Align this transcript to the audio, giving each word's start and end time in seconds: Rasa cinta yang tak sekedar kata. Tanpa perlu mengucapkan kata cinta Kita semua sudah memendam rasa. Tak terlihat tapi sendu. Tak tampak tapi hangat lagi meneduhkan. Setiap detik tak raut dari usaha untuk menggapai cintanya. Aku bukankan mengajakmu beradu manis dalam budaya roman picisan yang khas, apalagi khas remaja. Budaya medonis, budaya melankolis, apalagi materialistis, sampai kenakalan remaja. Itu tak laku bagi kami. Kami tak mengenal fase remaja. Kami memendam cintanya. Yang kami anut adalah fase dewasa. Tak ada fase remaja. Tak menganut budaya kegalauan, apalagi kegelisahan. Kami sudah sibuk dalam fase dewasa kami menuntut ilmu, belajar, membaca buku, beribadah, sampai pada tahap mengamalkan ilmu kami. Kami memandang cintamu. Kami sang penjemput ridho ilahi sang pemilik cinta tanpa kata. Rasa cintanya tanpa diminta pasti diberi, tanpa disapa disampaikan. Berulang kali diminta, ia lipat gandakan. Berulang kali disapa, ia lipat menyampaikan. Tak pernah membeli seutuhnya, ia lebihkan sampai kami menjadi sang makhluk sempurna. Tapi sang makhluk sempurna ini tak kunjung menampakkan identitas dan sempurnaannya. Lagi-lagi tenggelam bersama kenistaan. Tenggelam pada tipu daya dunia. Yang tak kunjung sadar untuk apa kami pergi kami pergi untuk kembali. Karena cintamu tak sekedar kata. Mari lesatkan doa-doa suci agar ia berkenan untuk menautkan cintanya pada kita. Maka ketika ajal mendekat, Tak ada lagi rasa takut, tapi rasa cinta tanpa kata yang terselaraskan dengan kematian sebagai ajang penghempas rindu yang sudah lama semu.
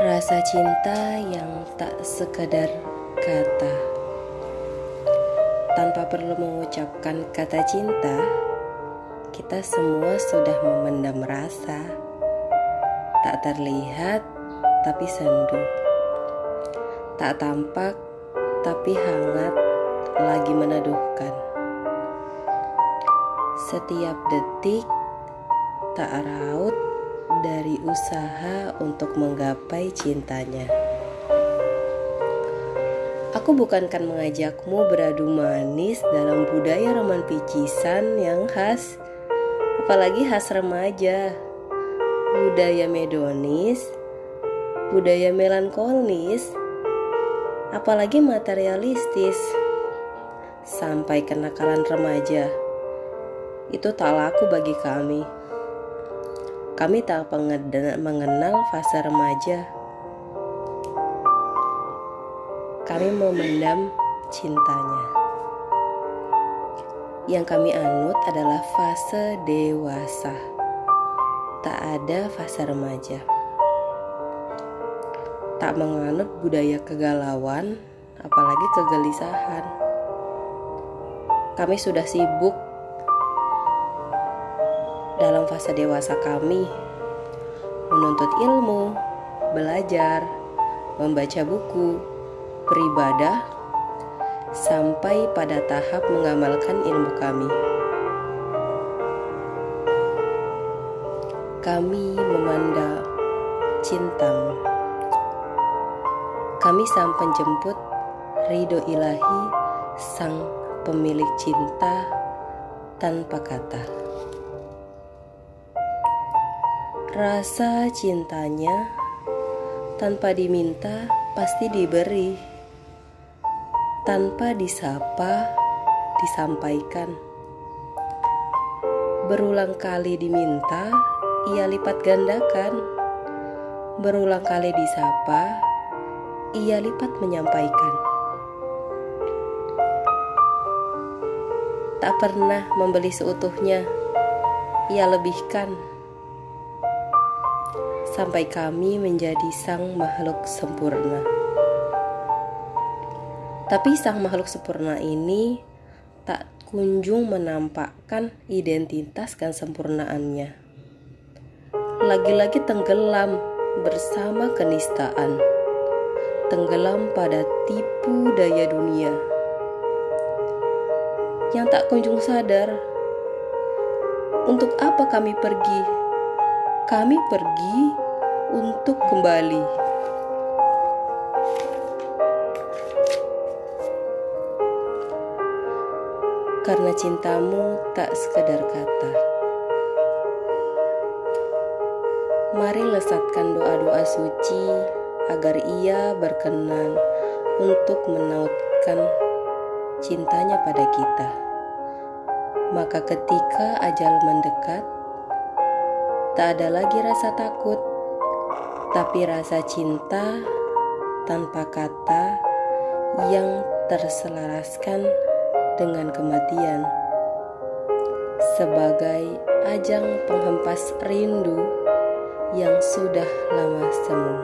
Rasa 0.00 0.40
cinta 0.48 1.20
yang 1.20 1.60
tak 1.76 1.92
sekedar 2.00 2.72
kata. 3.20 3.72
Tanpa 5.76 6.08
perlu 6.08 6.40
mengucapkan 6.40 7.28
kata 7.36 7.60
cinta 7.68 8.16
Kita 9.28 9.60
semua 9.60 10.16
sudah 10.16 10.56
memendam 10.64 11.20
rasa. 11.20 11.84
Tak 13.20 13.44
terlihat 13.44 14.24
tapi 14.88 15.04
sendu. 15.04 15.60
Tak 17.20 17.36
tampak 17.36 17.92
tapi 18.64 18.96
hangat 18.96 19.52
lagi 20.16 20.56
meneduhkan. 20.56 21.34
Setiap 23.68 24.16
detik 24.32 24.88
tak 25.92 26.24
raut 26.24 26.89
dari 27.38 27.78
usaha 27.86 28.74
untuk 28.82 29.14
menggapai 29.14 29.94
cintanya. 29.94 30.66
Aku 33.30 33.54
bukankan 33.54 34.10
mengajakmu 34.10 34.90
beradu 34.90 35.30
manis 35.30 36.02
dalam 36.10 36.50
budaya 36.50 36.90
roman 36.90 37.22
picisan 37.30 38.18
yang 38.18 38.50
khas, 38.50 38.98
apalagi 39.86 40.26
khas 40.26 40.50
remaja. 40.50 41.30
Budaya 42.30 42.90
medonis, 42.90 43.82
budaya 44.90 45.30
melankolis, 45.30 46.50
apalagi 47.70 48.18
materialistis, 48.18 49.38
sampai 50.66 51.22
kenakalan 51.22 51.86
remaja. 51.86 52.50
Itu 53.70 53.94
tak 53.94 54.14
laku 54.14 54.50
bagi 54.50 54.74
kami. 54.82 55.39
Kami 56.80 57.04
tak 57.04 57.28
mengenal 58.00 58.64
fase 58.72 59.04
remaja. 59.04 59.68
Kami 62.88 63.12
memendam 63.12 63.92
cintanya. 64.32 65.04
Yang 67.28 67.44
kami 67.52 67.76
anut 67.76 68.16
adalah 68.24 68.64
fase 68.72 69.36
dewasa. 69.44 70.32
Tak 71.60 72.00
ada 72.00 72.32
fase 72.32 72.64
remaja. 72.64 73.20
Tak 75.60 75.76
menganut 75.76 76.32
budaya 76.40 76.80
kegalauan, 76.80 77.76
apalagi 78.24 78.66
kegelisahan. 78.72 79.68
Kami 81.60 81.76
sudah 81.76 82.08
sibuk 82.08 82.69
dalam 85.20 85.44
fase 85.44 85.76
dewasa 85.76 86.16
kami 86.24 86.64
menuntut 87.92 88.32
ilmu, 88.40 88.96
belajar, 89.52 90.24
membaca 90.96 91.44
buku, 91.44 92.00
beribadah, 92.64 93.44
sampai 94.56 95.28
pada 95.36 95.60
tahap 95.68 96.02
mengamalkan 96.08 96.80
ilmu 96.86 97.10
kami. 97.20 97.50
Kami 101.60 102.16
memandang 102.16 103.04
cintamu. 103.84 104.56
Kami 106.64 106.84
sang 106.96 107.12
penjemput 107.20 107.76
ridho 108.48 108.80
ilahi 108.88 109.40
sang 110.00 110.40
pemilik 110.88 111.28
cinta 111.36 112.08
tanpa 112.96 113.36
kata. 113.44 114.09
Rasa 117.20 117.92
cintanya 117.92 118.88
tanpa 120.00 120.32
diminta 120.32 121.04
pasti 121.36 121.68
diberi, 121.68 122.32
tanpa 124.08 124.56
disapa 124.56 125.52
disampaikan. 126.16 127.12
Berulang 129.28 129.76
kali 129.76 130.16
diminta, 130.16 130.88
ia 131.52 131.68
lipat 131.68 132.00
gandakan. 132.00 132.80
Berulang 134.00 134.40
kali 134.40 134.72
disapa, 134.72 135.60
ia 136.56 136.80
lipat 136.80 137.20
menyampaikan. 137.20 137.94
Tak 142.00 142.16
pernah 142.16 142.64
membeli 142.80 143.12
seutuhnya, 143.12 143.84
ia 144.88 145.04
lebihkan 145.04 145.99
sampai 148.20 148.52
kami 148.52 149.00
menjadi 149.00 149.48
sang 149.48 149.96
makhluk 149.96 150.44
sempurna. 150.44 151.24
Tapi 153.64 153.96
sang 153.96 154.20
makhluk 154.20 154.44
sempurna 154.44 155.00
ini 155.00 155.56
tak 156.28 156.44
kunjung 156.68 157.32
menampakkan 157.32 158.28
identitas 158.44 159.40
dan 159.40 159.56
sempurnaannya. 159.56 160.52
Lagi-lagi 162.04 162.60
tenggelam 162.68 163.40
bersama 163.88 164.52
kenistaan. 164.52 165.40
Tenggelam 166.52 167.16
pada 167.16 167.40
tipu 167.64 168.36
daya 168.36 168.68
dunia. 168.68 169.16
Yang 171.56 171.66
tak 171.72 171.88
kunjung 171.88 172.20
sadar 172.20 172.68
untuk 174.44 174.76
apa 174.76 175.08
kami 175.08 175.32
pergi 175.40 176.00
kami 176.90 177.14
pergi 177.30 178.09
untuk 178.50 178.98
kembali. 178.98 179.62
Karena 186.66 186.92
cintamu 186.94 187.78
tak 187.94 188.10
sekedar 188.14 188.60
kata. 188.62 189.12
Mari 192.58 192.82
lesatkan 192.82 193.56
doa-doa 193.56 194.02
suci 194.04 194.62
agar 195.30 195.56
ia 195.80 196.12
berkenan 196.18 196.98
untuk 197.62 198.02
menautkan 198.10 198.98
cintanya 200.02 200.58
pada 200.66 200.84
kita. 200.90 201.30
Maka 202.70 203.02
ketika 203.02 203.82
ajal 203.82 204.14
mendekat, 204.22 204.84
Tak 206.38 206.56
ada 206.56 206.70
lagi 206.70 206.94
rasa 207.02 207.34
takut, 207.34 207.89
tapi 208.90 209.22
rasa 209.22 209.62
cinta 209.70 210.42
tanpa 211.30 211.62
kata 211.70 212.34
yang 213.30 213.62
terselaraskan 213.86 215.06
dengan 215.78 216.10
kematian 216.10 216.82
sebagai 218.58 219.38
ajang 219.70 220.02
penghempas 220.26 220.90
rindu 221.06 221.62
yang 222.58 222.74
sudah 222.82 223.28
lama 223.54 223.86
semu. 224.02 224.34